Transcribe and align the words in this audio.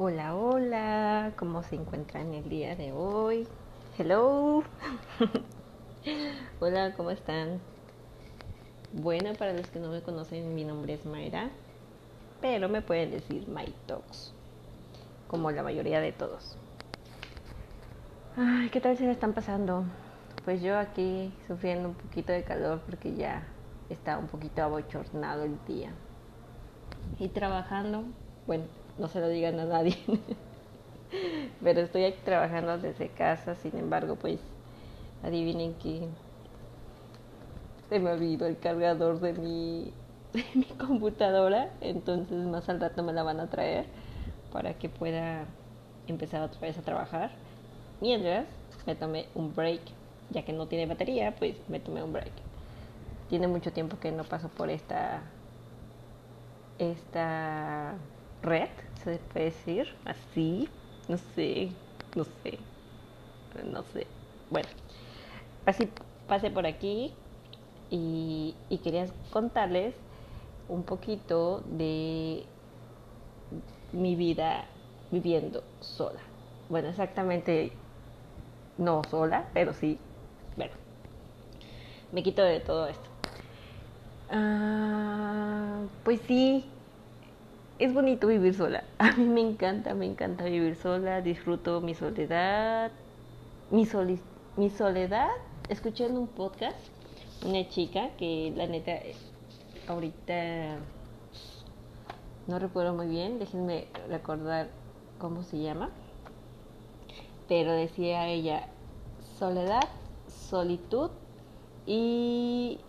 Hola, 0.00 0.36
hola, 0.36 1.32
¿cómo 1.34 1.64
se 1.64 1.74
encuentran 1.74 2.32
el 2.32 2.48
día 2.48 2.76
de 2.76 2.92
hoy? 2.92 3.48
Hello. 3.98 4.62
hola, 6.60 6.94
¿cómo 6.96 7.10
están? 7.10 7.58
Bueno, 8.92 9.34
para 9.34 9.54
los 9.54 9.68
que 9.70 9.80
no 9.80 9.90
me 9.90 10.00
conocen, 10.00 10.54
mi 10.54 10.62
nombre 10.62 10.94
es 10.94 11.04
Mayra, 11.04 11.50
pero 12.40 12.68
me 12.68 12.80
pueden 12.80 13.10
decir 13.10 13.48
My 13.48 13.64
Talks, 13.86 14.32
como 15.26 15.50
la 15.50 15.64
mayoría 15.64 16.00
de 16.00 16.12
todos. 16.12 16.56
Ay, 18.36 18.68
¿qué 18.68 18.80
tal 18.80 18.96
se 18.96 19.04
la 19.04 19.10
están 19.10 19.32
pasando? 19.32 19.82
Pues 20.44 20.62
yo 20.62 20.78
aquí 20.78 21.34
sufriendo 21.48 21.88
un 21.88 21.96
poquito 21.96 22.30
de 22.30 22.44
calor 22.44 22.82
porque 22.86 23.16
ya 23.16 23.48
está 23.90 24.16
un 24.16 24.28
poquito 24.28 24.62
abochornado 24.62 25.42
el 25.42 25.58
día. 25.66 25.90
Y 27.18 27.30
trabajando, 27.30 28.04
bueno, 28.46 28.66
no 28.98 29.08
se 29.08 29.20
lo 29.20 29.28
digan 29.28 29.58
a 29.60 29.64
nadie. 29.64 29.96
Pero 31.62 31.80
estoy 31.80 32.04
aquí 32.04 32.18
trabajando 32.24 32.78
desde 32.78 33.08
casa, 33.08 33.54
sin 33.54 33.76
embargo, 33.78 34.16
pues 34.16 34.40
adivinen 35.22 35.74
que 35.74 36.06
se 37.88 37.98
me 37.98 38.12
olvidó 38.12 38.46
el 38.46 38.58
cargador 38.58 39.20
de 39.20 39.32
mi, 39.32 39.92
computadora, 40.78 41.70
entonces 41.80 42.44
más 42.46 42.68
al 42.68 42.80
rato 42.80 43.02
me 43.02 43.12
la 43.12 43.22
van 43.22 43.40
a 43.40 43.48
traer 43.48 43.86
para 44.52 44.74
que 44.74 44.88
pueda 44.88 45.46
empezar 46.06 46.42
otra 46.42 46.60
vez 46.60 46.78
a 46.78 46.82
trabajar. 46.82 47.30
Mientras 48.00 48.46
me 48.86 48.94
tomé 48.94 49.26
un 49.34 49.54
break, 49.54 49.80
ya 50.30 50.44
que 50.44 50.52
no 50.52 50.68
tiene 50.68 50.86
batería, 50.86 51.34
pues 51.36 51.56
me 51.68 51.80
tomé 51.80 52.02
un 52.02 52.12
break. 52.12 52.32
Tiene 53.28 53.48
mucho 53.48 53.72
tiempo 53.72 53.98
que 53.98 54.12
no 54.12 54.24
paso 54.24 54.48
por 54.48 54.70
esta 54.70 55.22
esta 56.78 57.94
red, 58.42 58.68
se 59.04 59.18
puede 59.18 59.46
decir 59.46 59.94
así, 60.04 60.68
no 61.08 61.16
sé, 61.34 61.70
no 62.14 62.24
sé, 62.24 62.58
no 63.64 63.82
sé. 63.92 64.06
Bueno, 64.50 64.68
así 65.66 65.88
pasé 66.26 66.50
por 66.50 66.66
aquí 66.66 67.12
y, 67.90 68.54
y 68.68 68.78
quería 68.78 69.06
contarles 69.30 69.94
un 70.68 70.82
poquito 70.82 71.62
de 71.66 72.44
mi 73.92 74.16
vida 74.16 74.66
viviendo 75.10 75.62
sola. 75.80 76.20
Bueno, 76.68 76.88
exactamente 76.88 77.72
no 78.76 79.02
sola, 79.10 79.48
pero 79.54 79.72
sí, 79.72 79.98
bueno, 80.56 80.72
me 82.12 82.22
quito 82.22 82.42
de 82.42 82.60
todo 82.60 82.86
esto. 82.88 83.08
Ah, 84.30 85.80
pues 86.04 86.20
sí, 86.26 86.70
es 87.78 87.94
bonito 87.94 88.26
vivir 88.26 88.54
sola. 88.54 88.84
A 88.98 89.12
mí 89.12 89.24
me 89.24 89.40
encanta, 89.40 89.94
me 89.94 90.06
encanta 90.06 90.44
vivir 90.44 90.76
sola, 90.76 91.20
disfruto 91.20 91.80
mi 91.80 91.94
soledad. 91.94 92.90
Mi, 93.70 93.86
mi 94.56 94.70
soledad, 94.70 95.28
escuché 95.68 96.06
en 96.06 96.16
un 96.16 96.26
podcast 96.26 96.78
una 97.44 97.68
chica 97.68 98.10
que 98.16 98.52
la 98.56 98.66
neta 98.66 98.92
ahorita 99.86 100.78
no 102.46 102.58
recuerdo 102.58 102.94
muy 102.94 103.06
bien, 103.06 103.38
déjenme 103.38 103.86
recordar 104.08 104.68
cómo 105.18 105.42
se 105.42 105.60
llama. 105.60 105.90
Pero 107.46 107.72
decía 107.72 108.26
ella, 108.26 108.68
soledad, 109.38 109.84
solitud 110.26 111.10
y 111.86 112.80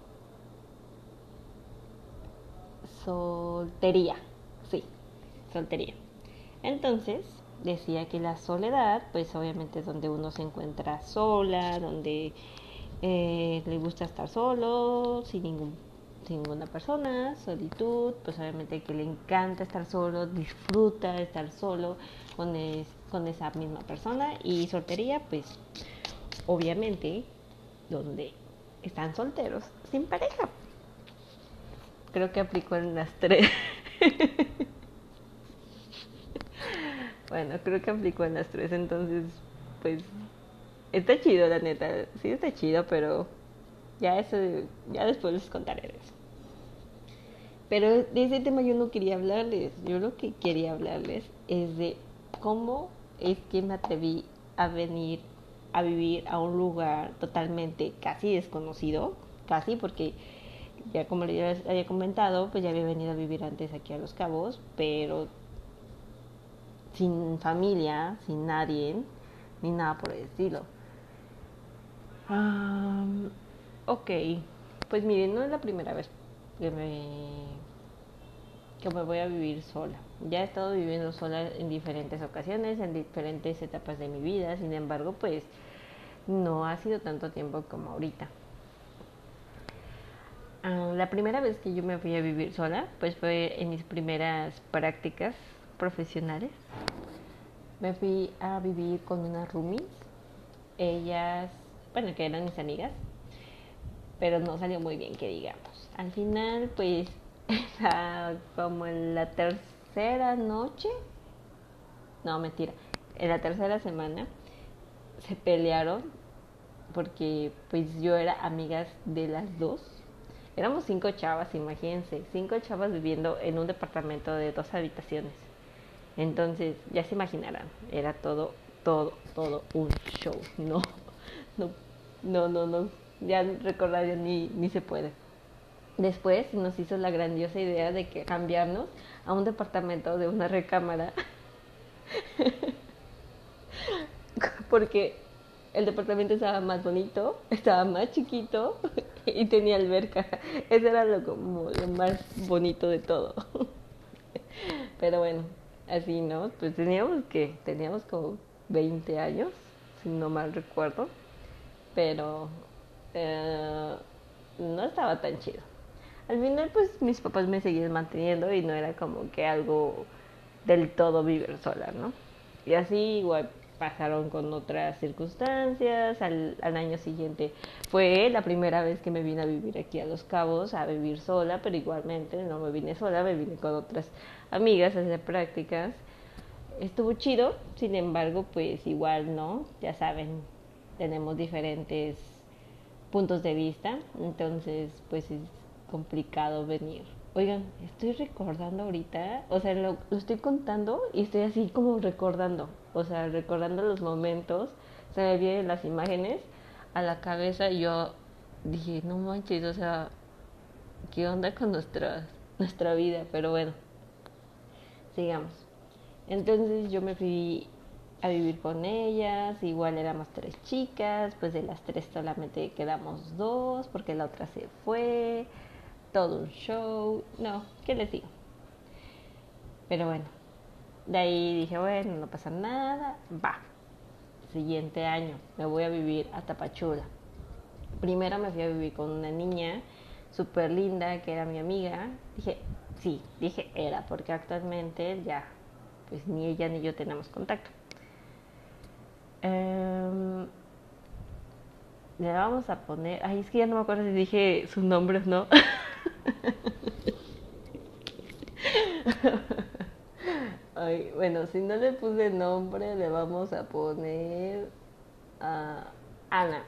soltería 3.05 4.15
soltería. 5.51 5.93
Entonces, 6.63 7.25
decía 7.63 8.07
que 8.07 8.19
la 8.19 8.37
soledad, 8.37 9.03
pues 9.11 9.33
obviamente 9.35 9.79
es 9.79 9.85
donde 9.85 10.09
uno 10.09 10.31
se 10.31 10.41
encuentra 10.41 11.01
sola, 11.01 11.79
donde 11.79 12.33
eh, 13.01 13.63
le 13.65 13.77
gusta 13.77 14.05
estar 14.05 14.27
solo, 14.27 15.23
sin, 15.25 15.43
ningún, 15.43 15.75
ninguna 16.29 16.65
persona, 16.65 17.35
solitud, 17.37 18.13
pues 18.23 18.37
obviamente 18.39 18.81
que 18.81 18.93
le 18.93 19.03
encanta 19.03 19.63
estar 19.63 19.85
solo, 19.85 20.27
disfruta 20.27 21.19
estar 21.21 21.51
solo 21.51 21.97
con, 22.35 22.53
con 23.09 23.27
esa 23.27 23.51
misma 23.51 23.79
persona 23.79 24.33
y 24.43 24.67
soltería, 24.67 25.21
pues 25.29 25.45
obviamente 26.45 27.23
donde 27.89 28.33
están 28.83 29.15
solteros 29.15 29.63
sin 29.91 30.05
pareja. 30.05 30.49
Creo 32.11 32.31
que 32.31 32.39
aplicó 32.39 32.75
en 32.75 32.95
las 32.95 33.09
tres. 33.19 33.49
Bueno, 37.29 37.55
creo 37.63 37.81
que 37.81 37.91
aplicó 37.91 38.23
en 38.25 38.33
las 38.33 38.47
tres, 38.47 38.71
entonces, 38.71 39.23
pues, 39.81 40.03
está 40.91 41.19
chido, 41.21 41.47
la 41.47 41.59
neta. 41.59 42.05
Sí, 42.21 42.29
está 42.31 42.53
chido, 42.53 42.85
pero 42.87 43.27
ya 43.99 44.17
eso, 44.19 44.37
ya 44.91 45.05
después 45.05 45.33
les 45.33 45.49
contaré 45.49 45.87
eso. 45.87 46.13
Pero 47.69 48.03
de 48.03 48.23
ese 48.23 48.39
tema 48.39 48.63
yo 48.63 48.73
no 48.73 48.89
quería 48.89 49.15
hablarles. 49.15 49.71
Yo 49.85 49.99
lo 49.99 50.17
que 50.17 50.33
quería 50.33 50.71
hablarles 50.71 51.23
es 51.47 51.77
de 51.77 51.97
cómo 52.39 52.89
es 53.19 53.37
que 53.51 53.61
me 53.61 53.75
atreví 53.75 54.25
a 54.57 54.67
venir 54.67 55.19
a 55.71 55.83
vivir 55.83 56.27
a 56.27 56.39
un 56.39 56.57
lugar 56.57 57.11
totalmente 57.19 57.93
casi 58.01 58.33
desconocido, 58.33 59.13
casi 59.47 59.75
porque 59.75 60.13
ya 60.93 61.05
como 61.05 61.25
les 61.25 61.65
había 61.67 61.85
comentado, 61.85 62.49
pues 62.51 62.63
ya 62.63 62.71
había 62.71 62.85
venido 62.85 63.11
a 63.11 63.15
vivir 63.15 63.43
antes 63.43 63.73
aquí 63.73 63.93
a 63.93 63.97
Los 63.97 64.13
Cabos, 64.13 64.59
pero 64.75 65.27
sin 66.99 67.39
familia, 67.39 68.17
sin 68.25 68.45
nadie, 68.45 68.93
ni 69.61 69.71
nada 69.71 69.97
por 69.97 70.11
el 70.11 70.23
estilo. 70.23 70.63
ok, 73.85 74.11
pues 74.89 75.03
miren, 75.05 75.33
no 75.33 75.41
es 75.41 75.49
la 75.49 75.61
primera 75.61 75.93
vez 75.93 76.09
que 76.59 76.69
me, 76.69 77.47
que 78.81 78.89
me 78.89 79.03
voy 79.03 79.19
a 79.19 79.27
vivir 79.27 79.63
sola. 79.63 79.97
Ya 80.29 80.41
he 80.41 80.43
estado 80.43 80.73
viviendo 80.73 81.13
sola 81.13 81.47
en 81.47 81.69
diferentes 81.69 82.21
ocasiones, 82.21 82.79
en 82.81 82.93
diferentes 82.93 83.61
etapas 83.61 83.97
de 83.97 84.09
mi 84.09 84.19
vida, 84.19 84.57
sin 84.57 84.73
embargo, 84.73 85.13
pues 85.13 85.43
no 86.27 86.65
ha 86.65 86.75
sido 86.77 86.99
tanto 86.99 87.31
tiempo 87.31 87.63
como 87.69 87.91
ahorita. 87.91 88.27
la 90.63 91.09
primera 91.09 91.39
vez 91.39 91.57
que 91.59 91.73
yo 91.73 91.81
me 91.81 91.97
fui 91.97 92.13
a 92.17 92.21
vivir 92.21 92.51
sola, 92.51 92.87
pues 92.99 93.15
fue 93.15 93.61
en 93.61 93.69
mis 93.69 93.83
primeras 93.83 94.61
prácticas 94.71 95.33
profesionales. 95.79 96.51
Me 97.79 97.93
fui 97.93 98.29
a 98.39 98.59
vivir 98.59 98.99
con 99.05 99.21
unas 99.21 99.51
roomies. 99.51 99.81
Ellas, 100.77 101.49
bueno, 101.93 102.13
que 102.13 102.27
eran 102.27 102.45
mis 102.45 102.59
amigas, 102.59 102.91
pero 104.19 104.39
no 104.39 104.59
salió 104.59 104.79
muy 104.79 104.97
bien, 104.97 105.15
que 105.15 105.29
digamos. 105.29 105.89
Al 105.97 106.11
final, 106.11 106.69
pues, 106.75 107.09
como 108.55 108.85
en 108.85 109.15
la 109.15 109.31
tercera 109.31 110.35
noche, 110.35 110.89
no, 112.23 112.37
mentira, 112.39 112.73
en 113.15 113.29
la 113.29 113.41
tercera 113.41 113.79
semana 113.79 114.27
se 115.19 115.35
pelearon 115.35 116.03
porque 116.93 117.51
pues 117.69 118.01
yo 118.01 118.15
era 118.15 118.33
amigas 118.45 118.87
de 119.05 119.27
las 119.27 119.59
dos. 119.59 119.81
Éramos 120.55 120.83
cinco 120.85 121.11
chavas, 121.11 121.53
imagínense, 121.55 122.23
cinco 122.31 122.59
chavas 122.59 122.91
viviendo 122.91 123.37
en 123.39 123.57
un 123.57 123.67
departamento 123.67 124.33
de 124.33 124.51
dos 124.51 124.73
habitaciones. 124.73 125.48
Entonces, 126.17 126.75
ya 126.91 127.03
se 127.03 127.15
imaginarán, 127.15 127.67
era 127.91 128.13
todo, 128.13 128.53
todo, 128.83 129.13
todo 129.35 129.63
un 129.73 129.89
show. 130.21 130.35
No, 130.57 130.81
no, 131.57 131.69
no, 132.23 132.47
no, 132.47 132.67
no 132.67 132.89
ya 133.21 133.43
recordar 133.43 134.05
ni, 134.17 134.47
ni 134.49 134.69
se 134.69 134.81
puede. 134.81 135.11
Después 135.97 136.53
nos 136.53 136.79
hizo 136.79 136.97
la 136.97 137.11
grandiosa 137.11 137.59
idea 137.59 137.91
de 137.91 138.07
que 138.07 138.23
cambiarnos 138.23 138.85
a 139.25 139.33
un 139.33 139.43
departamento 139.43 140.17
de 140.17 140.29
una 140.29 140.47
recámara. 140.47 141.11
Porque 144.69 145.17
el 145.73 145.85
departamento 145.85 146.33
estaba 146.33 146.61
más 146.61 146.83
bonito, 146.83 147.39
estaba 147.49 147.83
más 147.83 148.11
chiquito 148.11 148.79
y 149.25 149.45
tenía 149.47 149.75
alberca. 149.75 150.25
Eso 150.69 150.87
era 150.87 151.03
lo, 151.03 151.23
como, 151.23 151.69
lo 151.69 151.87
más 151.87 152.23
bonito 152.47 152.87
de 152.87 152.99
todo. 152.99 153.35
Pero 154.99 155.19
bueno, 155.19 155.43
así, 155.89 156.21
¿no? 156.21 156.51
Pues 156.59 156.75
teníamos 156.75 157.23
que, 157.25 157.55
teníamos 157.65 158.03
como 158.03 158.37
20 158.69 159.19
años, 159.19 159.49
si 160.03 160.09
no 160.09 160.29
mal 160.29 160.53
recuerdo, 160.53 161.07
pero 161.95 162.49
eh, 163.13 163.95
no 164.57 164.83
estaba 164.83 165.21
tan 165.21 165.39
chido. 165.39 165.61
Al 166.27 166.39
final, 166.41 166.69
pues 166.71 167.01
mis 167.01 167.21
papás 167.21 167.47
me 167.47 167.61
seguían 167.61 167.91
manteniendo 167.91 168.53
y 168.53 168.61
no 168.61 168.73
era 168.73 168.93
como 168.93 169.31
que 169.31 169.45
algo 169.47 170.05
del 170.65 170.91
todo 170.91 171.23
vivir 171.23 171.57
sola, 171.63 171.91
¿no? 171.93 172.13
Y 172.65 172.75
así 172.75 172.95
igual 172.95 173.49
pasaron 173.79 174.29
con 174.29 174.53
otras 174.53 174.99
circunstancias. 174.99 176.21
Al, 176.21 176.57
al, 176.61 176.77
año 176.77 176.97
siguiente 176.97 177.51
fue 177.89 178.29
la 178.29 178.43
primera 178.43 178.83
vez 178.83 178.99
que 178.99 179.09
me 179.09 179.23
vine 179.23 179.41
a 179.41 179.45
vivir 179.45 179.77
aquí 179.77 179.99
a 179.99 180.05
Los 180.05 180.23
Cabos, 180.23 180.73
a 180.73 180.85
vivir 180.85 181.19
sola, 181.19 181.61
pero 181.63 181.75
igualmente 181.75 182.43
no 182.43 182.59
me 182.59 182.71
vine 182.71 182.93
sola, 182.95 183.23
me 183.23 183.35
vine 183.35 183.55
con 183.55 183.73
otras 183.73 184.11
amigas 184.51 184.95
a 184.95 184.99
hacer 184.99 185.21
prácticas. 185.21 185.95
estuvo 186.79 187.13
chido, 187.13 187.55
sin 187.75 187.95
embargo, 187.95 188.45
pues 188.53 188.85
igual 188.85 189.35
no, 189.35 189.65
ya 189.81 189.93
saben, 189.93 190.41
tenemos 190.97 191.37
diferentes 191.37 192.17
puntos 193.11 193.41
de 193.41 193.53
vista, 193.53 193.97
entonces 194.21 194.91
pues 195.09 195.31
es 195.31 195.41
complicado 195.89 196.67
venir. 196.67 197.18
Oigan, 197.35 197.71
estoy 197.83 198.13
recordando 198.13 198.83
ahorita, 198.83 199.45
o 199.49 199.59
sea, 199.59 199.75
lo, 199.75 199.97
estoy 200.09 200.37
contando 200.37 200.99
y 201.13 201.21
estoy 201.21 201.41
así 201.41 201.69
como 201.69 201.99
recordando, 201.99 202.69
o 202.95 203.03
sea, 203.03 203.27
recordando 203.27 203.83
los 203.83 204.01
momentos, 204.01 204.69
se 205.13 205.21
me 205.21 205.37
vienen 205.37 205.67
las 205.67 205.85
imágenes 205.85 206.41
a 206.95 207.03
la 207.03 207.21
cabeza 207.21 207.69
y 207.69 207.81
yo 207.81 208.13
dije, 208.63 209.01
no 209.03 209.19
manches, 209.19 209.63
o 209.63 209.73
sea, 209.75 210.09
¿qué 211.11 211.27
onda 211.27 211.53
con 211.53 211.71
nuestra, 211.71 212.27
nuestra 212.57 212.95
vida? 212.95 213.25
Pero 213.31 213.51
bueno, 213.51 213.73
sigamos. 215.15 215.51
Entonces 216.27 216.91
yo 216.91 216.99
me 217.01 217.13
fui 217.13 217.67
a 218.21 218.29
vivir 218.29 218.59
con 218.59 218.85
ellas, 218.85 219.61
igual 219.61 219.99
éramos 219.99 220.27
tres 220.29 220.59
chicas, 220.63 221.35
pues 221.39 221.53
de 221.53 221.61
las 221.61 221.81
tres 221.81 222.09
solamente 222.11 222.71
quedamos 222.71 223.37
dos 223.37 223.87
porque 223.87 224.15
la 224.15 224.25
otra 224.25 224.47
se 224.47 224.67
fue, 224.83 225.47
todo 226.11 226.39
un 226.39 226.49
show, 226.49 227.23
no, 227.37 227.63
¿qué 227.85 227.95
les 227.95 228.11
digo? 228.11 228.27
Pero 229.87 230.05
bueno, 230.05 230.25
de 231.05 231.17
ahí 231.17 231.59
dije, 231.61 231.77
bueno, 231.77 232.15
no 232.15 232.27
pasa 232.27 232.49
nada, 232.49 233.17
va, 233.43 233.59
siguiente 234.51 235.05
año 235.05 235.37
me 235.57 235.65
voy 235.65 235.83
a 235.83 235.89
vivir 235.89 236.27
a 236.33 236.41
Tapachula. 236.41 237.03
Primero 238.01 238.37
me 238.37 238.51
fui 238.51 238.61
a 238.61 238.67
vivir 238.67 238.93
con 238.93 239.09
una 239.09 239.31
niña 239.31 239.81
súper 240.31 240.71
linda 240.71 241.21
que 241.21 241.33
era 241.33 241.45
mi 241.45 241.59
amiga, 241.59 242.07
dije, 242.37 242.57
sí, 242.99 243.21
dije 243.39 243.69
era, 243.75 244.05
porque 244.05 244.31
actualmente 244.31 245.21
ya, 245.23 245.45
pues 246.09 246.25
ni 246.27 246.47
ella 246.47 246.69
ni 246.69 246.81
yo 246.81 246.95
tenemos 246.95 247.27
contacto. 247.29 247.69
Em, 249.41 250.47
le 252.19 252.33
vamos 252.33 252.69
a 252.69 252.85
poner. 252.85 253.21
Ay, 253.23 253.39
es 253.39 253.49
que 253.49 253.59
ya 253.59 253.67
no 253.67 253.75
me 253.75 253.81
acuerdo 253.81 254.03
si 254.03 254.11
dije 254.11 254.67
sus 254.67 254.83
nombres 254.83 255.25
no. 255.25 255.47
Ay, 260.75 261.11
bueno, 261.15 261.45
si 261.47 261.59
no 261.59 261.75
le 261.75 261.93
puse 261.93 262.29
nombre, 262.29 262.95
le 262.95 263.09
vamos 263.09 263.53
a 263.53 263.67
poner 263.67 264.69
a 265.41 265.91
Ana. 266.29 266.63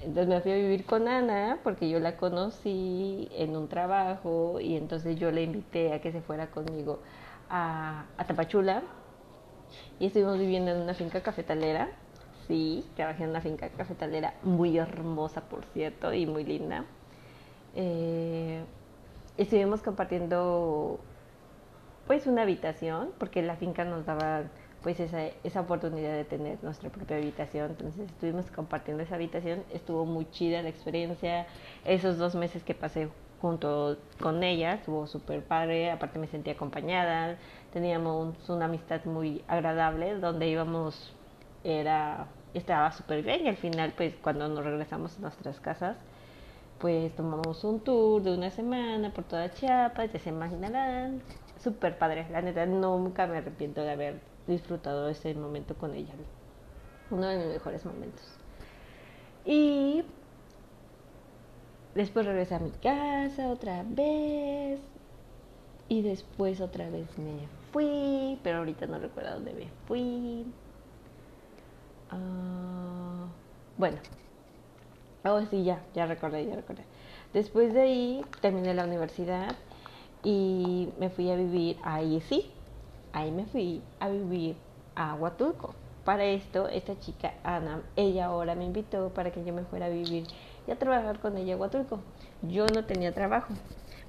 Entonces 0.00 0.28
me 0.28 0.40
fui 0.40 0.50
a 0.52 0.56
vivir 0.56 0.84
con 0.84 1.06
Ana 1.08 1.60
porque 1.62 1.88
yo 1.88 2.00
la 2.00 2.16
conocí 2.16 3.28
en 3.32 3.56
un 3.56 3.68
trabajo 3.68 4.58
y 4.60 4.76
entonces 4.76 5.16
yo 5.18 5.30
le 5.30 5.42
invité 5.44 5.92
a 5.92 6.00
que 6.00 6.10
se 6.12 6.22
fuera 6.22 6.50
conmigo 6.50 7.00
a 7.48 8.06
Tapachula 8.26 8.82
y 9.98 10.06
estuvimos 10.06 10.38
viviendo 10.38 10.70
en 10.70 10.78
una 10.78 10.94
finca 10.94 11.22
cafetalera. 11.22 11.88
Sí, 12.46 12.90
trabajé 12.96 13.24
en 13.24 13.30
una 13.30 13.40
finca 13.40 13.68
cafetalera 13.70 14.34
muy 14.42 14.76
hermosa, 14.78 15.42
por 15.48 15.64
cierto, 15.64 16.12
y 16.12 16.26
muy 16.26 16.44
linda. 16.44 16.84
Eh, 17.74 18.64
estuvimos 19.36 19.82
compartiendo 19.82 21.00
pues 22.06 22.26
una 22.26 22.42
habitación, 22.42 23.10
porque 23.18 23.42
la 23.42 23.56
finca 23.56 23.84
nos 23.84 24.04
daba 24.06 24.42
pues 24.82 24.98
esa, 24.98 25.26
esa 25.44 25.60
oportunidad 25.60 26.12
de 26.12 26.24
tener 26.24 26.58
nuestra 26.62 26.90
propia 26.90 27.16
habitación. 27.16 27.70
Entonces 27.70 28.10
estuvimos 28.10 28.50
compartiendo 28.50 29.02
esa 29.02 29.14
habitación, 29.14 29.62
estuvo 29.72 30.04
muy 30.04 30.28
chida 30.30 30.62
la 30.62 30.68
experiencia. 30.68 31.46
Esos 31.84 32.18
dos 32.18 32.34
meses 32.34 32.64
que 32.64 32.74
pasé 32.74 33.08
junto 33.40 33.96
con 34.20 34.42
ella, 34.42 34.74
estuvo 34.74 35.06
súper 35.06 35.42
padre, 35.42 35.90
aparte 35.90 36.18
me 36.18 36.28
sentí 36.28 36.50
acompañada, 36.50 37.36
teníamos 37.72 38.48
una 38.48 38.66
amistad 38.66 39.04
muy 39.04 39.42
agradable, 39.48 40.14
donde 40.14 40.48
íbamos, 40.48 41.12
era, 41.64 42.26
estaba 42.54 42.92
súper 42.92 43.22
bien. 43.22 43.46
Y 43.46 43.48
al 43.48 43.56
final 43.56 43.92
pues 43.96 44.14
cuando 44.22 44.48
nos 44.48 44.64
regresamos 44.64 45.16
a 45.18 45.22
nuestras 45.22 45.60
casas, 45.60 45.96
pues 46.82 47.16
tomamos 47.16 47.64
un 47.64 47.80
tour 47.80 48.22
de 48.22 48.34
una 48.34 48.50
semana 48.50 49.14
por 49.14 49.24
toda 49.24 49.50
Chiapas, 49.50 50.12
ya 50.12 50.18
se 50.18 50.28
imaginarán, 50.28 51.22
súper 51.58 51.96
padre, 51.96 52.26
la 52.30 52.42
neta 52.42 52.66
nunca 52.66 53.26
me 53.26 53.38
arrepiento 53.38 53.80
de 53.80 53.92
haber 53.92 54.20
disfrutado 54.46 55.08
ese 55.08 55.32
momento 55.34 55.74
con 55.76 55.94
ella, 55.94 56.12
uno 57.10 57.26
de 57.26 57.38
mis 57.38 57.46
mejores 57.54 57.86
momentos. 57.86 58.36
Y 59.46 60.04
Después 61.94 62.24
regresé 62.24 62.54
a 62.54 62.58
mi 62.58 62.70
casa 62.70 63.48
otra 63.48 63.84
vez. 63.86 64.80
Y 65.88 66.02
después 66.02 66.60
otra 66.60 66.88
vez 66.88 67.06
me 67.18 67.46
fui. 67.70 68.38
Pero 68.42 68.58
ahorita 68.58 68.86
no 68.86 68.98
recuerdo 68.98 69.34
dónde 69.34 69.52
me 69.52 69.68
fui. 69.86 70.46
Uh, 72.10 73.26
bueno. 73.76 73.98
Oh, 75.24 75.40
sí, 75.42 75.62
ya, 75.62 75.80
ya 75.94 76.06
recordé, 76.06 76.44
ya 76.46 76.56
recordé. 76.56 76.82
Después 77.32 77.72
de 77.72 77.82
ahí 77.82 78.24
terminé 78.40 78.74
la 78.74 78.84
universidad 78.84 79.54
y 80.24 80.88
me 80.98 81.10
fui 81.10 81.30
a 81.30 81.36
vivir 81.36 81.78
ahí 81.84 82.20
sí. 82.22 82.50
Ahí 83.12 83.30
me 83.30 83.46
fui 83.46 83.82
a 84.00 84.08
vivir 84.08 84.56
a 84.96 85.14
Huatulco. 85.14 85.74
Para 86.04 86.24
esto, 86.24 86.66
esta 86.66 86.98
chica 86.98 87.34
Ana, 87.44 87.82
ella 87.94 88.26
ahora 88.26 88.56
me 88.56 88.64
invitó 88.64 89.10
para 89.10 89.30
que 89.30 89.44
yo 89.44 89.54
me 89.54 89.62
fuera 89.62 89.86
a 89.86 89.90
vivir 89.90 90.26
y 90.66 90.70
a 90.72 90.78
trabajar 90.78 91.20
con 91.20 91.36
ella 91.36 91.54
a 91.54 91.56
Huatulco. 91.56 92.00
Yo 92.42 92.66
no 92.66 92.84
tenía 92.84 93.14
trabajo. 93.14 93.54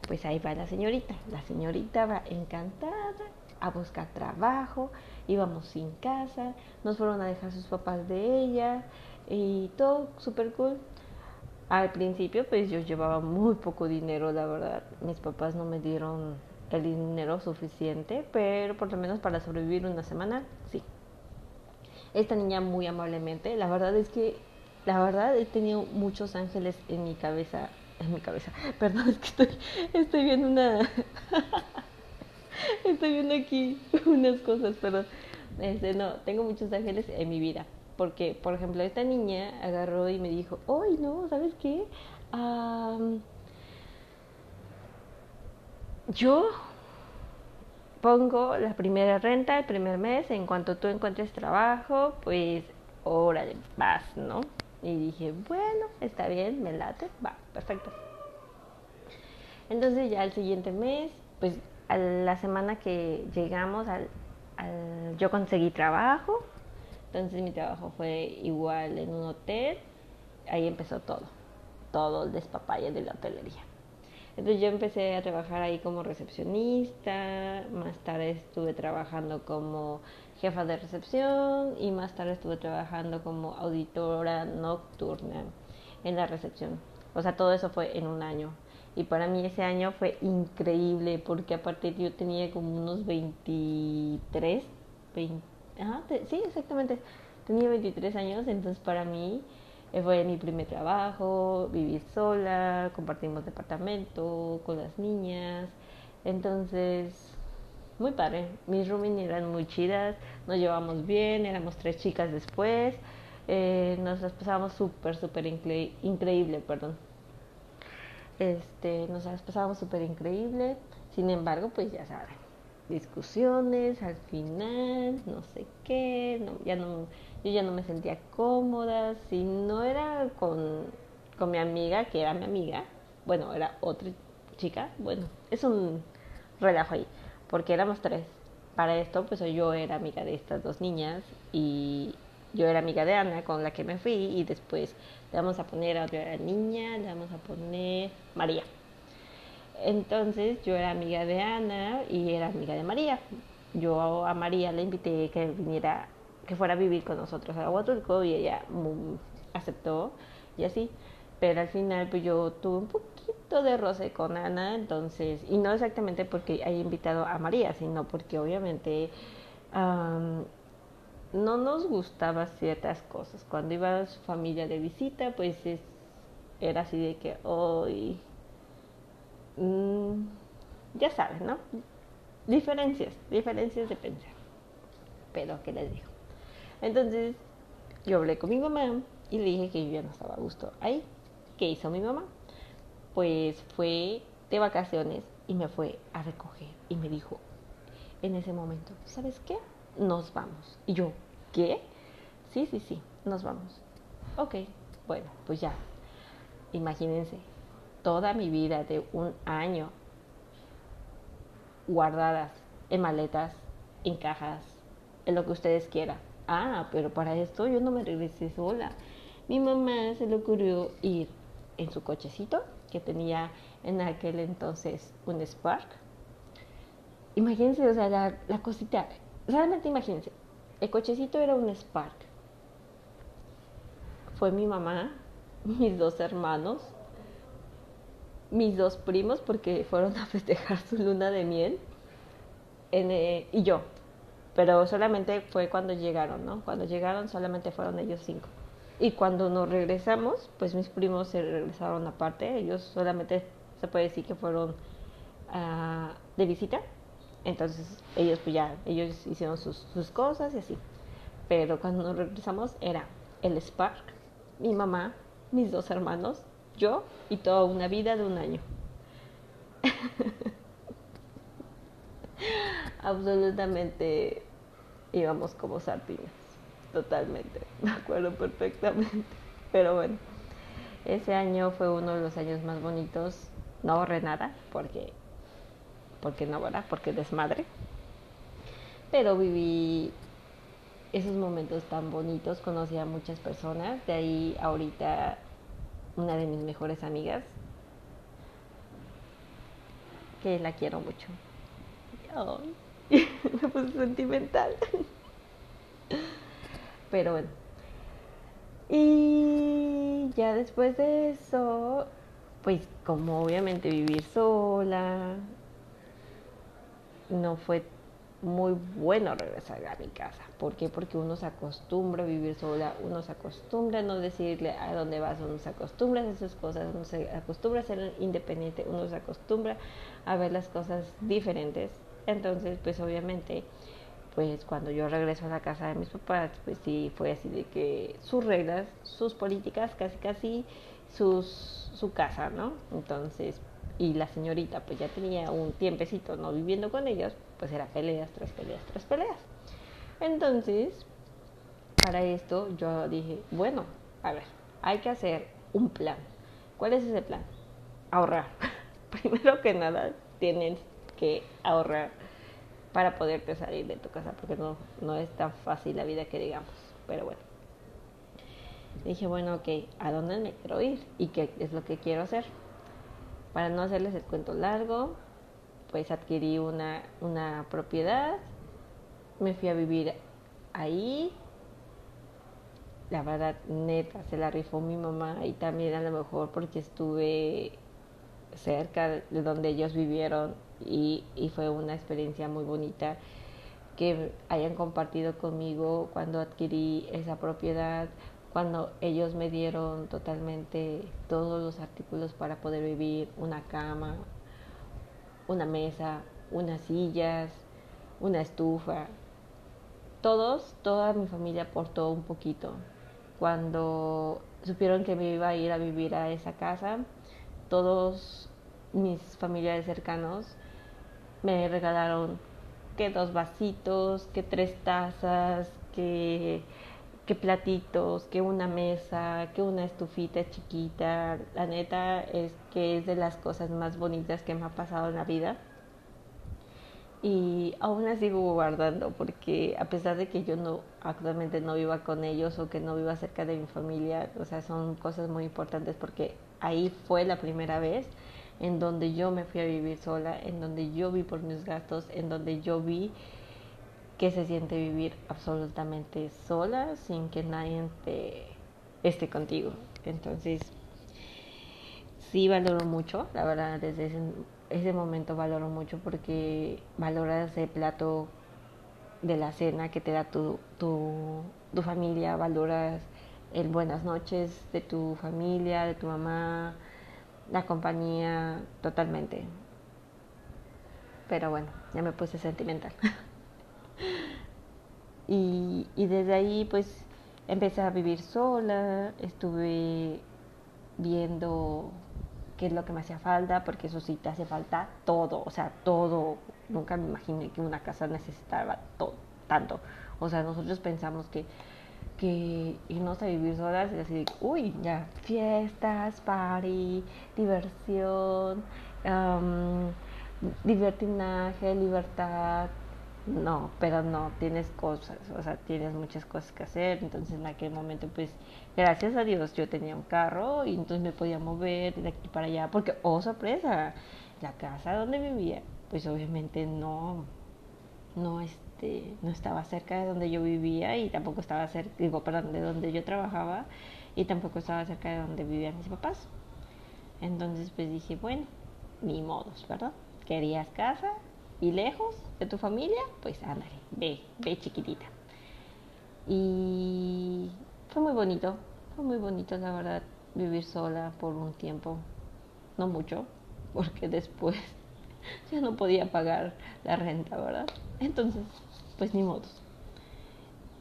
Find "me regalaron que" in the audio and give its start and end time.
421.42-423.10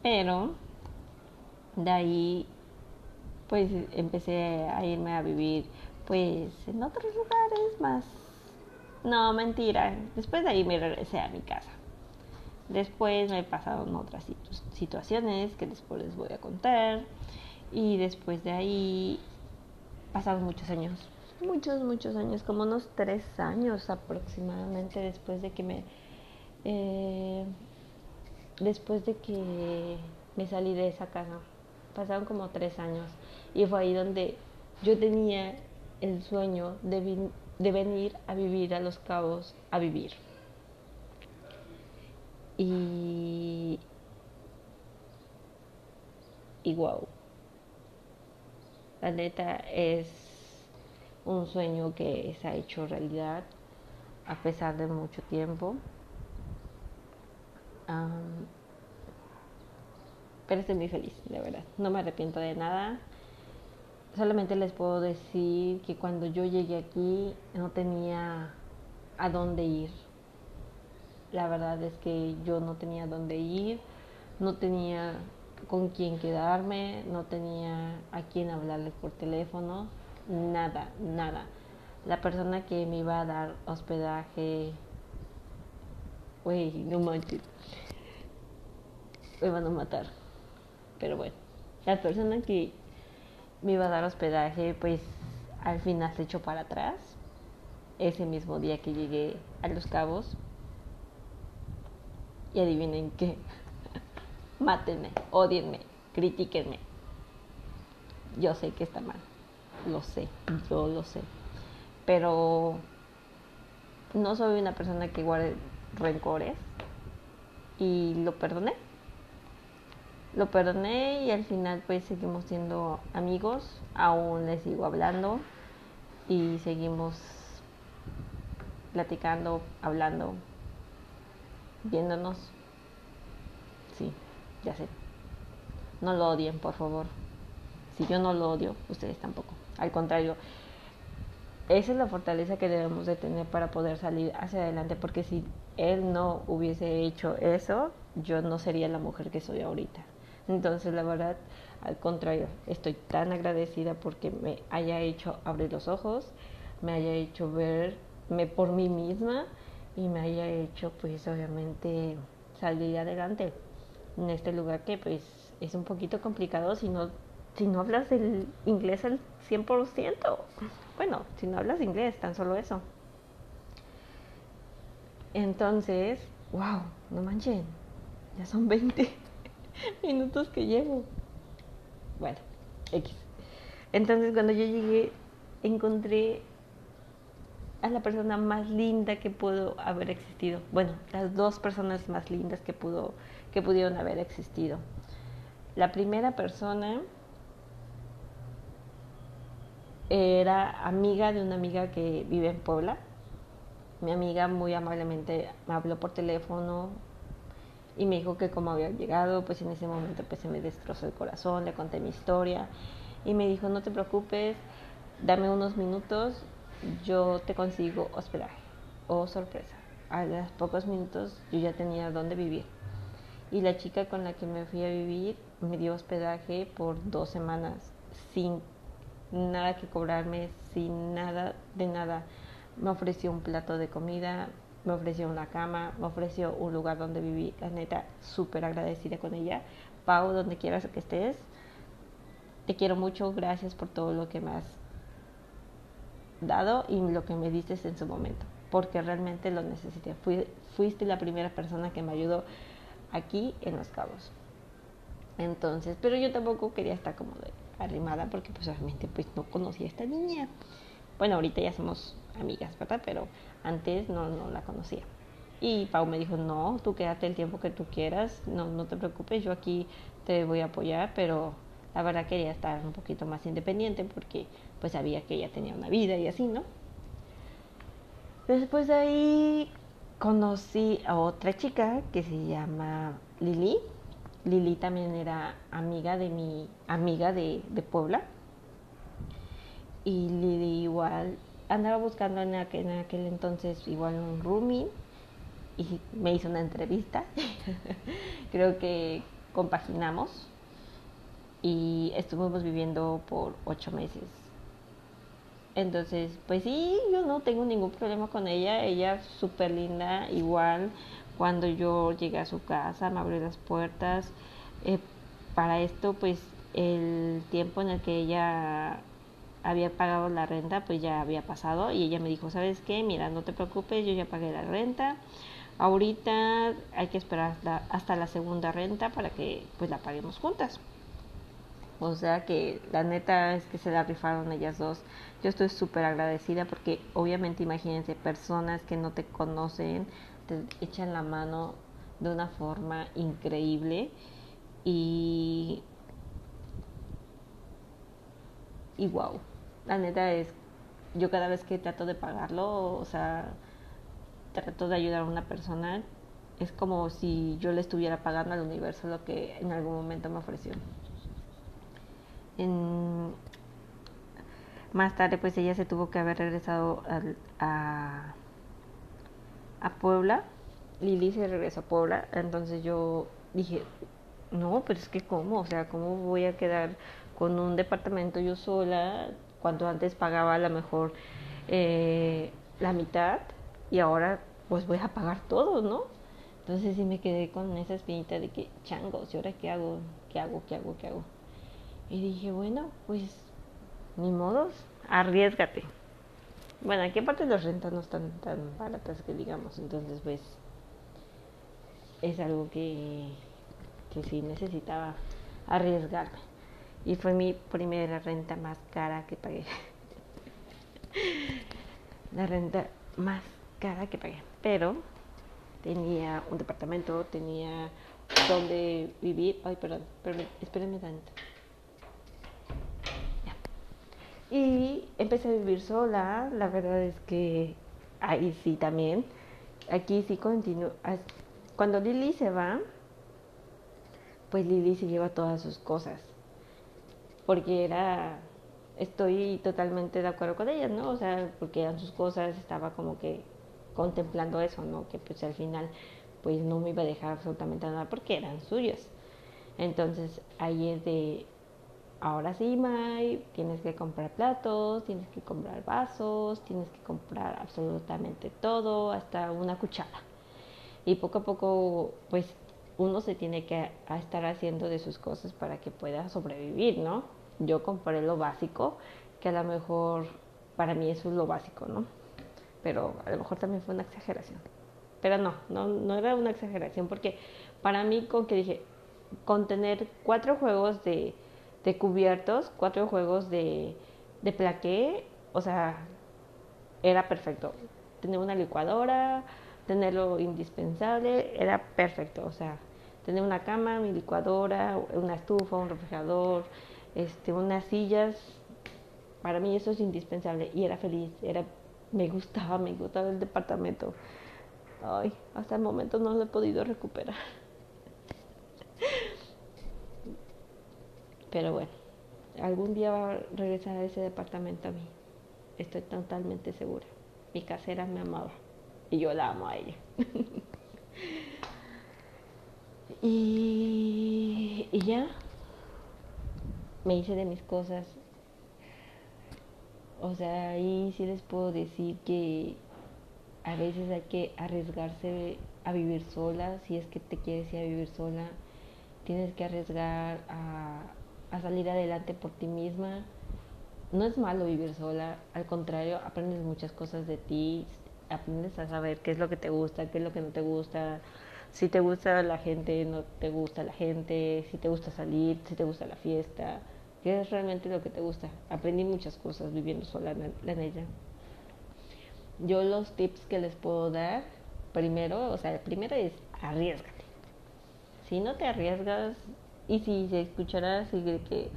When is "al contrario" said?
139.79-140.37, 151.81-152.47, 545.55-546.19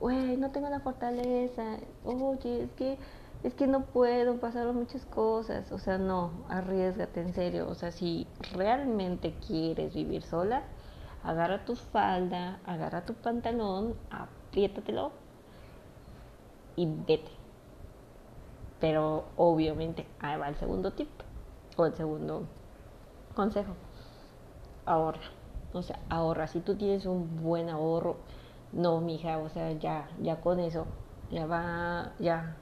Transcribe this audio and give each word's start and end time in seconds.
güey, 0.00 0.36
no 0.38 0.50
tengo 0.50 0.68
la 0.70 0.80
fortaleza, 0.80 1.76
oye, 2.04 2.64
es 2.64 2.70
que 2.72 2.96
es 3.42 3.54
que 3.54 3.66
no 3.66 3.86
puedo, 3.86 4.38
pasaron 4.38 4.76
muchas 4.76 5.04
cosas, 5.06 5.70
o 5.72 5.78
sea, 5.78 5.98
no, 5.98 6.30
arriesgate 6.48 7.20
en 7.20 7.34
serio, 7.34 7.68
o 7.68 7.74
sea, 7.74 7.90
si 7.90 8.26
realmente 8.52 9.34
quieres 9.46 9.94
vivir 9.94 10.22
sola, 10.22 10.62
agarra 11.24 11.64
tu 11.64 11.74
falda, 11.74 12.60
agarra 12.66 13.04
tu 13.04 13.14
pantalón, 13.14 13.94
apriétatelo 14.10 15.12
y 16.76 16.86
vete. 16.86 17.30
Pero 18.80 19.26
obviamente 19.36 20.06
ahí 20.20 20.38
va 20.38 20.48
el 20.48 20.56
segundo 20.56 20.92
tip 20.92 21.08
o 21.76 21.86
el 21.86 21.94
segundo 21.94 22.46
consejo. 23.34 23.74
Ahorra. 24.86 25.20
O 25.72 25.82
sea, 25.82 26.00
ahorra. 26.10 26.48
Si 26.48 26.60
tú 26.60 26.74
tienes 26.74 27.06
un 27.06 27.42
buen 27.42 27.70
ahorro, 27.70 28.16
no, 28.72 29.00
mija, 29.00 29.38
o 29.38 29.48
sea, 29.50 29.72
ya, 29.72 30.08
ya 30.20 30.40
con 30.40 30.58
eso, 30.58 30.86
ya 31.30 31.46
va, 31.46 32.12
ya, 32.18 32.56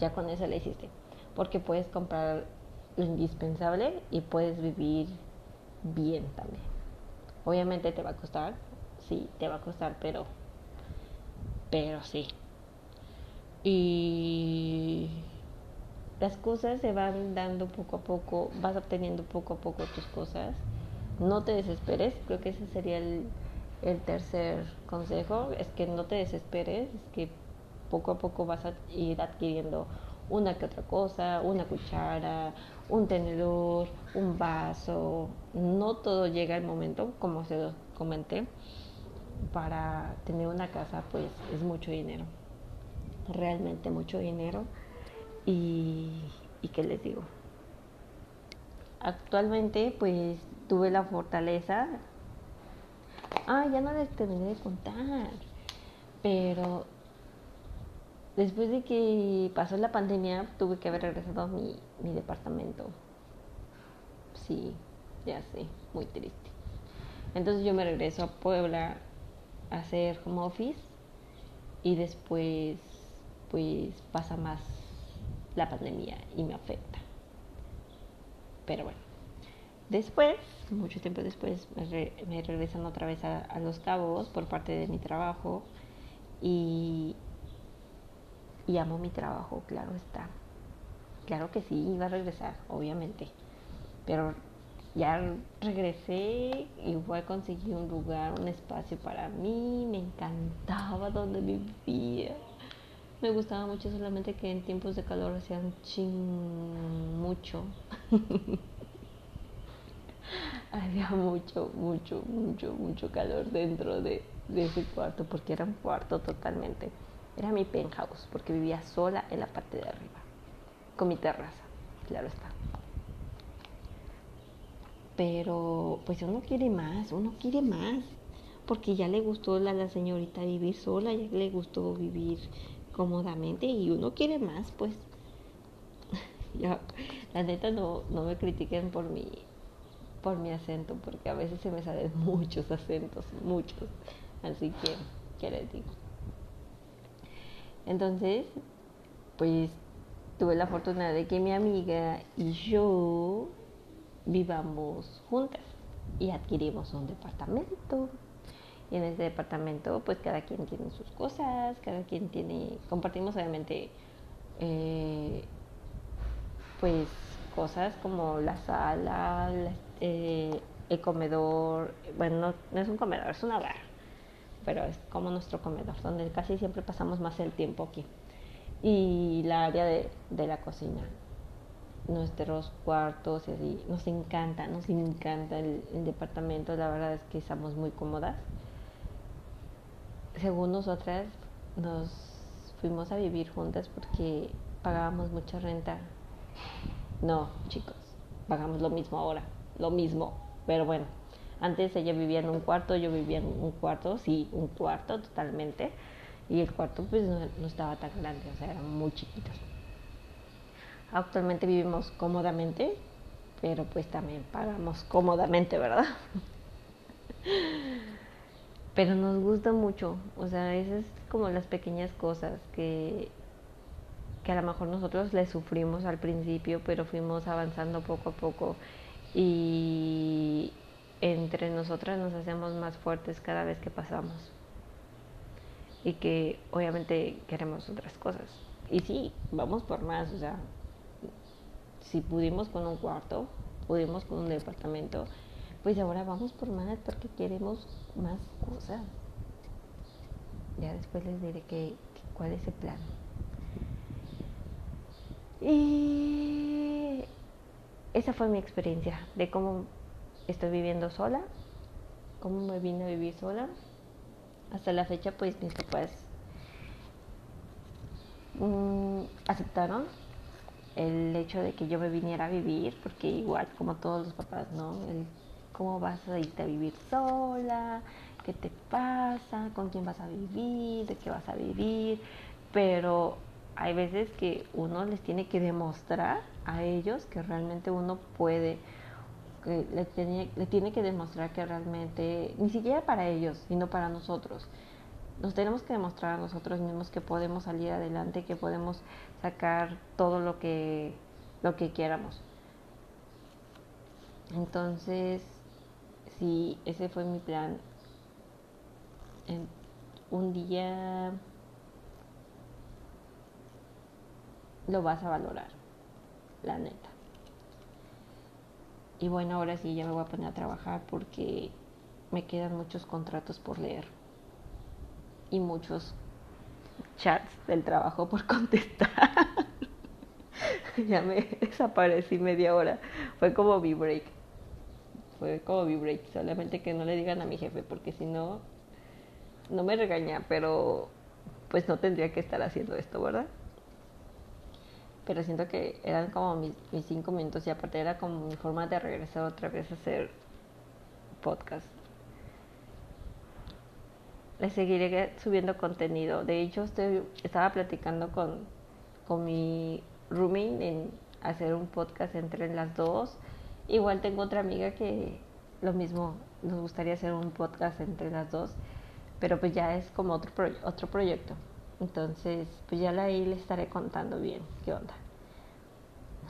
ya 0.00 0.12
con 0.12 0.28
eso 0.30 0.46
le 0.46 0.56
hiciste. 0.56 0.88
Porque 1.34 1.60
puedes 1.60 1.86
comprar 1.86 2.44
lo 2.96 3.04
indispensable 3.04 4.00
y 4.10 4.20
puedes 4.20 4.60
vivir 4.60 5.08
bien 5.82 6.24
también. 6.36 6.62
Obviamente 7.44 7.92
te 7.92 8.02
va 8.02 8.10
a 8.10 8.16
costar, 8.16 8.54
sí, 9.08 9.28
te 9.38 9.48
va 9.48 9.56
a 9.56 9.60
costar, 9.60 9.96
pero, 10.00 10.26
pero 11.70 12.02
sí, 12.02 12.28
y 13.62 15.08
las 16.18 16.36
cosas 16.36 16.80
se 16.80 16.92
van 16.92 17.34
dando 17.34 17.66
poco 17.66 17.96
a 17.96 18.00
poco, 18.00 18.50
vas 18.60 18.76
obteniendo 18.76 19.22
poco 19.22 19.54
a 19.54 19.56
poco 19.56 19.84
tus 19.94 20.04
cosas. 20.06 20.54
No 21.18 21.42
te 21.42 21.52
desesperes, 21.52 22.14
creo 22.26 22.40
que 22.40 22.50
ese 22.50 22.66
sería 22.68 22.98
el, 22.98 23.26
tercer 24.06 24.64
consejo, 24.86 25.50
es 25.58 25.66
que 25.68 25.86
no 25.86 26.04
te 26.04 26.16
desesperes, 26.16 26.88
es 26.94 27.12
que 27.12 27.28
poco 27.90 28.12
a 28.12 28.18
poco 28.18 28.46
vas 28.46 28.64
a 28.64 28.74
ir 28.94 29.20
adquiriendo 29.20 29.86
una 30.28 30.54
que 30.54 30.66
otra 30.66 30.82
cosa, 30.82 31.40
una 31.42 31.64
cuchara, 31.64 32.54
un 32.88 33.08
tenedor, 33.08 33.88
un 34.14 34.38
vaso. 34.38 35.28
No 35.54 35.96
todo 35.96 36.28
llega 36.28 36.54
al 36.56 36.62
momento, 36.62 37.12
como 37.18 37.44
se 37.44 37.56
los 37.56 37.74
comenté. 37.98 38.46
Para 39.52 40.14
tener 40.24 40.46
una 40.46 40.68
casa, 40.68 41.02
pues 41.10 41.24
es 41.52 41.60
mucho 41.60 41.90
dinero 41.90 42.24
realmente 43.32 43.90
mucho 43.90 44.18
dinero 44.18 44.64
y, 45.46 46.30
y 46.62 46.68
qué 46.68 46.82
les 46.82 47.02
digo. 47.02 47.22
Actualmente 49.00 49.94
pues 49.98 50.38
tuve 50.68 50.90
la 50.90 51.04
fortaleza. 51.04 51.88
Ah, 53.46 53.66
ya 53.72 53.80
no 53.80 53.92
les 53.92 54.08
terminé 54.10 54.54
de 54.54 54.60
contar. 54.60 55.30
Pero 56.22 56.84
después 58.36 58.70
de 58.70 58.82
que 58.82 59.50
pasó 59.54 59.76
la 59.76 59.92
pandemia 59.92 60.48
tuve 60.58 60.78
que 60.78 60.88
haber 60.88 61.02
regresado 61.02 61.42
a 61.42 61.46
mi, 61.46 61.76
departamento. 62.02 62.90
Sí, 64.46 64.74
ya 65.26 65.42
sé, 65.42 65.66
muy 65.92 66.06
triste. 66.06 66.50
Entonces 67.34 67.64
yo 67.64 67.74
me 67.74 67.84
regreso 67.84 68.24
a 68.24 68.28
Puebla 68.28 68.96
a 69.70 69.76
hacer 69.76 70.20
home 70.24 70.40
office 70.40 70.80
y 71.82 71.94
después 71.94 72.78
pues 73.50 73.94
pasa 74.12 74.36
más 74.36 74.60
la 75.56 75.68
pandemia 75.68 76.16
y 76.36 76.44
me 76.44 76.54
afecta. 76.54 76.98
Pero 78.66 78.84
bueno, 78.84 78.98
después, 79.88 80.36
mucho 80.70 81.00
tiempo 81.00 81.22
después, 81.22 81.66
me, 82.28 82.42
regresan 82.42 82.86
otra 82.86 83.06
vez 83.06 83.24
a, 83.24 83.58
Los 83.58 83.80
Cabos 83.80 84.28
por 84.28 84.46
parte 84.46 84.72
de 84.72 84.86
mi 84.86 84.98
trabajo 84.98 85.64
y, 86.40 87.16
y 88.70 88.78
amo 88.78 88.98
mi 88.98 89.10
trabajo, 89.10 89.62
claro 89.66 89.94
está. 89.94 90.28
Claro 91.26 91.50
que 91.50 91.62
sí, 91.62 91.74
iba 91.74 92.06
a 92.06 92.08
regresar, 92.08 92.56
obviamente. 92.68 93.28
Pero 94.06 94.34
ya 94.94 95.34
regresé 95.60 96.66
y 96.84 96.94
voy 97.06 97.18
a 97.18 97.26
conseguir 97.26 97.74
un 97.74 97.88
lugar, 97.88 98.38
un 98.40 98.48
espacio 98.48 98.96
para 98.98 99.28
mí. 99.28 99.86
Me 99.90 99.98
encantaba 99.98 101.10
donde 101.10 101.40
vivía 101.40 102.34
me 103.20 103.30
gustaba 103.30 103.66
mucho, 103.66 103.90
solamente 103.90 104.32
que 104.32 104.50
en 104.50 104.62
tiempos 104.62 104.96
de 104.96 105.04
calor 105.04 105.34
hacían 105.34 105.74
ching 105.82 107.20
mucho. 107.20 107.64
Había 110.72 111.10
mucho, 111.10 111.70
mucho, 111.74 112.22
mucho, 112.26 112.72
mucho 112.72 113.10
calor 113.10 113.44
dentro 113.50 114.00
de, 114.00 114.22
de 114.48 114.64
ese 114.64 114.84
cuarto, 114.84 115.24
porque 115.24 115.52
era 115.52 115.66
un 115.66 115.74
cuarto 115.74 116.20
totalmente. 116.20 116.90
Era 117.40 117.52
mi 117.52 117.64
penthouse, 117.64 118.28
porque 118.30 118.52
vivía 118.52 118.82
sola 118.82 119.24
en 119.30 119.40
la 119.40 119.46
parte 119.46 119.78
de 119.78 119.88
arriba, 119.88 120.20
con 120.94 121.08
mi 121.08 121.16
terraza, 121.16 121.64
claro 122.06 122.26
está. 122.26 122.50
Pero 125.16 126.00
pues 126.04 126.20
uno 126.20 126.42
quiere 126.46 126.68
más, 126.68 127.12
uno 127.12 127.32
quiere 127.40 127.62
más, 127.62 128.04
porque 128.66 128.94
ya 128.94 129.08
le 129.08 129.22
gustó 129.22 129.54
a 129.54 129.60
la 129.60 129.88
señorita 129.88 130.44
vivir 130.44 130.76
sola, 130.76 131.14
ya 131.14 131.28
le 131.34 131.48
gustó 131.48 131.94
vivir 131.94 132.40
cómodamente 132.92 133.64
y 133.64 133.88
uno 133.88 134.12
quiere 134.12 134.38
más, 134.38 134.70
pues. 134.72 134.92
ya, 136.60 136.78
la 137.32 137.42
neta 137.42 137.70
no, 137.70 138.02
no 138.10 138.24
me 138.24 138.36
critiquen 138.36 138.90
por 138.90 139.04
mi, 139.04 139.26
por 140.20 140.36
mi 140.36 140.50
acento, 140.50 140.94
porque 141.02 141.30
a 141.30 141.34
veces 141.34 141.58
se 141.62 141.70
me 141.70 141.82
salen 141.82 142.12
muchos 142.16 142.70
acentos, 142.70 143.24
muchos. 143.42 143.88
Así 144.42 144.74
que, 144.82 144.94
¿qué 145.40 145.50
les 145.50 145.72
digo? 145.72 145.88
Entonces, 147.90 148.46
pues 149.36 149.68
tuve 150.38 150.54
la 150.54 150.68
fortuna 150.68 151.10
de 151.10 151.26
que 151.26 151.40
mi 151.40 151.52
amiga 151.52 152.20
y 152.36 152.52
yo 152.52 153.48
vivamos 154.26 155.20
juntas 155.28 155.60
y 156.20 156.30
adquirimos 156.30 156.94
un 156.94 157.08
departamento. 157.08 158.08
Y 158.92 158.96
en 158.96 159.02
ese 159.02 159.24
departamento, 159.24 160.02
pues 160.04 160.18
cada 160.18 160.42
quien 160.42 160.66
tiene 160.66 160.92
sus 160.92 161.10
cosas, 161.10 161.76
cada 161.84 162.04
quien 162.04 162.28
tiene, 162.28 162.78
compartimos 162.88 163.34
obviamente, 163.34 163.90
eh, 164.60 165.44
pues 166.78 167.08
cosas 167.56 167.92
como 167.96 168.38
la 168.38 168.56
sala, 168.66 169.50
eh, 170.00 170.60
el 170.88 171.00
comedor, 171.00 171.92
bueno, 172.16 172.54
no, 172.70 172.80
es 172.80 172.88
un 172.88 172.96
comedor, 172.96 173.30
es 173.30 173.42
una 173.42 173.58
bar, 173.58 173.89
pero 174.64 174.84
es 174.84 174.98
como 175.10 175.30
nuestro 175.30 175.60
comedor, 175.62 176.00
donde 176.02 176.30
casi 176.30 176.58
siempre 176.58 176.82
pasamos 176.82 177.20
más 177.20 177.38
el 177.40 177.52
tiempo 177.52 177.84
aquí. 177.84 178.04
Y 178.82 179.42
la 179.44 179.66
área 179.66 179.84
de, 179.84 180.10
la 180.30 180.60
cocina, 180.62 181.02
nuestros 182.08 182.72
cuartos 182.84 183.46
y 183.48 183.52
así, 183.52 183.84
nos 183.88 184.06
encanta, 184.06 184.66
nos 184.66 184.88
encanta 184.88 185.58
el 185.58 186.04
departamento, 186.04 186.76
la 186.76 186.88
verdad 186.88 187.14
es 187.14 187.20
que 187.30 187.38
estamos 187.38 187.74
muy 187.74 187.90
cómodas 187.90 188.36
según 190.40 190.72
nosotras, 190.72 191.26
nos 191.76 192.10
fuimos 192.80 193.12
a 193.12 193.16
vivir 193.16 193.50
juntas 193.50 193.88
porque 193.88 194.50
pagábamos 194.82 195.30
mucha 195.30 195.58
renta. 195.60 195.98
No, 197.20 197.50
chicos, 197.68 197.94
pagamos 198.48 198.80
lo 198.80 198.90
mismo 198.90 199.18
ahora, 199.18 199.42
lo 199.78 199.90
mismo. 199.90 200.32
Pero 200.66 200.86
bueno, 200.86 201.04
antes 201.60 201.94
ella 201.94 202.12
vivía 202.12 202.40
en 202.40 202.48
un 202.48 202.60
cuarto, 202.60 202.96
yo 202.96 203.12
vivía 203.12 203.38
en 203.38 203.46
un 203.46 203.72
cuarto, 203.72 204.16
sí, 204.18 204.48
un 204.52 204.68
cuarto 204.68 205.20
totalmente. 205.20 205.90
Y 206.48 206.60
el 206.60 206.72
cuarto 206.72 207.04
pues 207.04 207.22
no, 207.22 207.66
estaba 207.66 207.96
tan 207.96 208.10
grande, 208.20 208.42
o 208.54 208.58
sea, 208.58 208.70
eran 208.72 208.98
muy 208.98 209.12
chiquitos. 209.12 209.54
Actualmente 211.12 211.66
vivimos 211.66 212.10
cómodamente, 212.12 212.96
pero 213.60 213.84
pues 213.84 214.06
también 214.06 214.42
pagamos 214.52 215.04
cómodamente, 215.04 215.78
¿verdad? 215.78 216.06
pero 218.94 219.14
nos 219.14 219.40
gusta 219.42 219.72
mucho, 219.72 220.16
o 220.36 220.46
sea, 220.48 220.74
esas 220.74 221.04
como 221.28 221.48
las 221.50 221.66
pequeñas 221.66 222.10
cosas 222.12 222.58
que, 222.72 223.28
que 224.44 224.52
a 224.52 224.56
lo 224.56 224.62
mejor 224.62 224.88
nosotros 224.88 225.32
le 225.32 225.46
sufrimos 225.46 226.04
al 226.04 226.18
principio, 226.18 226.80
pero 226.84 227.04
fuimos 227.04 227.46
avanzando 227.46 228.00
poco 228.00 228.30
a 228.30 228.32
poco 228.32 228.76
y 229.34 230.72
entre 231.20 231.70
nosotras 231.70 232.18
nos 232.18 232.32
hacemos 232.32 232.74
más 232.74 232.96
fuertes 232.98 233.40
cada 233.40 233.64
vez 233.64 233.78
que 233.78 233.90
pasamos 233.90 234.52
y 236.02 236.14
que 236.14 236.58
obviamente 236.70 237.38
queremos 237.46 237.88
otras 237.88 238.12
cosas. 238.14 238.48
Y 238.90 239.00
sí, 239.00 239.32
vamos 239.52 239.82
por 239.82 240.02
más, 240.02 240.32
o 240.32 240.38
sea, 240.38 240.56
si 242.00 242.20
pudimos 242.20 242.68
con 242.68 242.86
un 242.86 242.96
cuarto, 242.96 243.46
pudimos 243.86 244.24
con 244.24 244.38
un 244.38 244.48
departamento, 244.48 245.26
pues 245.82 245.98
ahora 245.98 246.24
vamos 246.24 246.52
por 246.52 246.68
más 246.68 246.98
porque 247.04 247.28
queremos 247.28 247.86
más 248.16 248.38
cosas. 248.68 249.02
Ya 250.80 250.92
después 250.94 251.24
les 251.24 251.40
diré 251.40 251.60
que, 251.62 251.94
cuál 252.34 252.52
es 252.52 252.66
el 252.66 252.72
plan. 252.74 252.96
Y 255.60 257.22
esa 258.14 258.32
fue 258.32 258.48
mi 258.48 258.58
experiencia 258.58 259.26
de 259.34 259.50
cómo 259.50 259.84
estoy 260.50 260.70
viviendo 260.70 261.10
sola, 261.10 261.40
cómo 262.40 262.66
me 262.66 262.78
vine 262.80 263.04
a 263.04 263.08
vivir 263.08 263.34
sola. 263.34 263.68
Hasta 264.72 264.92
la 264.92 265.04
fecha, 265.04 265.32
pues 265.32 265.60
mis 265.62 265.74
papás 265.74 266.10
mm, 268.54 269.22
aceptaron 269.48 270.04
el 270.96 271.34
hecho 271.36 271.62
de 271.62 271.72
que 271.74 271.88
yo 271.88 271.98
me 271.98 272.10
viniera 272.10 272.46
a 272.46 272.48
vivir, 272.48 272.96
porque 273.02 273.28
igual 273.28 273.68
como 273.78 273.96
todos 273.96 274.26
los 274.26 274.34
papás, 274.34 274.70
¿no? 274.72 274.98
¿Cómo 275.72 276.00
vas 276.00 276.26
a 276.28 276.38
irte 276.38 276.62
a 276.62 276.66
vivir 276.66 276.94
sola? 277.10 278.02
¿Qué 278.44 278.52
te 278.52 278.70
pasa? 278.90 279.70
¿Con 279.74 279.90
quién 279.90 280.04
vas 280.04 280.20
a 280.20 280.28
vivir? 280.28 281.06
¿De 281.06 281.16
qué 281.16 281.30
vas 281.30 281.48
a 281.48 281.54
vivir? 281.54 282.20
Pero 282.72 283.38
hay 283.76 283.94
veces 283.94 284.30
que 284.32 284.66
uno 284.74 285.04
les 285.04 285.20
tiene 285.22 285.46
que 285.48 285.60
demostrar 285.60 286.40
a 286.64 286.82
ellos 286.84 287.26
que 287.26 287.42
realmente 287.42 287.90
uno 287.90 288.18
puede, 288.36 288.78
que 289.62 289.86
le, 289.92 290.04
tiene, 290.04 290.50
le 290.56 290.66
tiene 290.66 290.92
que 290.92 291.02
demostrar 291.02 291.52
que 291.52 291.64
realmente, 291.64 292.54
ni 292.58 292.70
siquiera 292.70 293.02
para 293.02 293.28
ellos, 293.28 293.62
sino 293.68 293.88
para 293.88 294.08
nosotros, 294.08 294.66
nos 295.40 295.54
tenemos 295.54 295.82
que 295.82 295.94
demostrar 295.94 296.34
a 296.34 296.36
nosotros 296.38 296.80
mismos 296.80 297.10
que 297.10 297.20
podemos 297.20 297.64
salir 297.64 297.90
adelante, 297.92 298.44
que 298.44 298.56
podemos 298.56 299.00
sacar 299.40 299.96
todo 300.16 300.40
lo 300.40 300.58
que, 300.58 301.14
lo 301.62 301.76
que 301.76 301.92
quieramos. 301.92 302.40
Entonces, 304.54 305.42
sí, 306.38 306.78
ese 306.84 307.08
fue 307.08 307.24
mi 307.24 307.38
plan. 307.38 307.78
Un 310.30 310.52
día 310.52 311.32
lo 314.88 315.02
vas 315.02 315.22
a 315.24 315.28
valorar, 315.28 315.68
la 316.62 316.78
neta. 316.78 317.09
Y 319.20 319.28
bueno, 319.28 319.56
ahora 319.56 319.76
sí 319.76 319.94
ya 319.94 320.06
me 320.06 320.12
voy 320.12 320.22
a 320.22 320.26
poner 320.26 320.48
a 320.48 320.54
trabajar 320.54 321.02
porque 321.10 321.70
me 322.30 322.46
quedan 322.46 322.76
muchos 322.76 323.06
contratos 323.06 323.58
por 323.58 323.78
leer 323.78 324.06
y 325.50 325.60
muchos 325.60 326.14
chats 327.18 327.50
del 327.66 327.84
trabajo 327.84 328.28
por 328.28 328.46
contestar. 328.46 329.10
ya 331.08 331.22
me 331.22 331.42
desaparecí 331.60 332.38
media 332.38 332.74
hora. 332.74 332.98
Fue 333.38 333.52
como 333.52 333.78
mi 333.80 333.94
break 333.94 334.24
fue 335.40 335.58
como 335.64 335.86
break, 335.98 336.20
solamente 336.34 336.82
que 336.82 336.92
no 336.92 337.04
le 337.06 337.16
digan 337.16 337.40
a 337.40 337.46
mi 337.46 337.56
jefe, 337.56 337.82
porque 337.82 338.12
si 338.12 338.26
no, 338.26 338.60
no 339.70 339.82
me 339.82 339.96
regaña, 339.96 340.42
pero 340.48 341.08
pues 341.70 341.88
no 341.88 341.98
tendría 341.98 342.30
que 342.30 342.40
estar 342.40 342.60
haciendo 342.62 342.94
esto, 342.94 343.20
¿verdad? 343.22 343.46
Pero 345.30 345.44
siento 345.44 345.68
que 345.68 346.00
eran 346.02 346.32
como 346.32 346.56
mis, 346.56 346.72
mis 346.90 347.06
cinco 347.06 347.30
minutos 347.30 347.64
y 347.64 347.70
aparte 347.70 348.00
era 348.00 348.18
como 348.18 348.48
mi 348.48 348.56
forma 348.56 348.88
de 348.88 348.98
regresar 348.98 349.44
otra 349.44 349.68
vez 349.68 349.88
a 349.92 349.94
hacer 349.94 350.28
podcast. 351.40 351.86
Les 354.58 354.72
seguiré 354.72 355.32
subiendo 355.38 355.78
contenido. 355.78 356.44
De 356.44 356.60
hecho, 356.60 356.82
estoy, 356.82 357.22
estaba 357.44 357.72
platicando 357.72 358.32
con, 358.32 358.58
con 359.28 359.44
mi 359.44 360.02
rooming 360.30 360.82
en 360.82 361.10
hacer 361.42 361.74
un 361.74 361.86
podcast 361.86 362.34
entre 362.34 362.74
las 362.74 362.96
dos 362.96 363.38
Igual 363.86 364.20
tengo 364.20 364.42
otra 364.42 364.58
amiga 364.58 364.96
que 364.96 365.38
lo 365.80 365.92
mismo, 365.92 366.34
nos 366.62 366.80
gustaría 366.80 367.14
hacer 367.14 367.32
un 367.32 367.52
podcast 367.52 368.00
entre 368.00 368.32
las 368.32 368.50
dos, 368.50 368.72
pero 369.38 369.60
pues 369.60 369.72
ya 369.74 369.94
es 369.94 370.10
como 370.10 370.32
otro, 370.32 370.52
otro 370.82 371.06
proyecto. 371.06 371.54
Entonces, 372.00 372.66
pues 372.88 373.00
ya 373.00 373.10
ahí 373.10 373.44
le 373.44 373.54
estaré 373.54 373.88
contando 373.88 374.40
bien 374.40 374.62
qué 374.84 374.92
onda. 374.92 375.14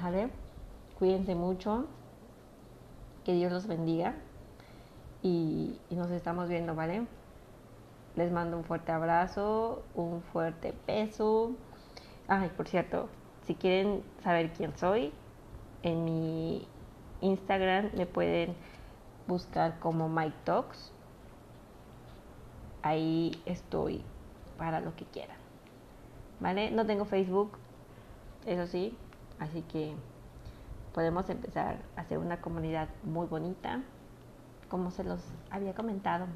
¿Vale? 0.02 0.30
Cuídense 0.98 1.34
mucho, 1.34 1.86
que 3.24 3.34
Dios 3.34 3.52
los 3.52 3.66
bendiga 3.66 4.14
y, 5.22 5.78
y 5.90 5.94
nos 5.94 6.10
estamos 6.10 6.48
viendo, 6.48 6.74
¿vale? 6.74 7.06
Les 8.16 8.32
mando 8.32 8.56
un 8.56 8.64
fuerte 8.64 8.92
abrazo, 8.92 9.82
un 9.94 10.22
fuerte 10.22 10.74
beso. 10.86 11.52
Ay, 12.28 12.50
por 12.56 12.66
cierto, 12.66 13.08
si 13.46 13.54
quieren 13.54 14.02
saber 14.22 14.52
quién 14.52 14.76
soy, 14.76 15.12
en 15.82 16.04
mi 16.04 16.66
Instagram 17.20 17.90
me 17.94 18.06
pueden 18.06 18.54
buscar 19.26 19.78
como 19.80 20.08
Mike 20.08 20.36
Talks. 20.44 20.92
Ahí 22.82 23.42
estoy 23.44 24.02
para 24.56 24.80
lo 24.80 24.96
que 24.96 25.04
quieran. 25.04 25.36
¿Vale? 26.40 26.70
No 26.70 26.86
tengo 26.86 27.04
Facebook, 27.04 27.58
eso 28.46 28.66
sí, 28.66 28.96
así 29.40 29.62
que 29.62 29.94
podemos 30.92 31.28
empezar 31.28 31.82
a 31.96 32.02
hacer 32.02 32.18
una 32.18 32.40
comunidad 32.40 32.88
muy 33.02 33.26
bonita, 33.26 33.82
como 34.68 34.90
se 34.90 35.02
los 35.02 35.20
había 35.50 35.74
comentado. 35.74 36.26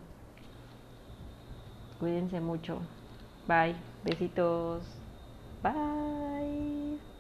Cuídense 2.01 2.41
mucho. 2.41 2.81
Bye. 3.47 3.77
Besitos. 4.05 4.85
Bye. 5.63 7.14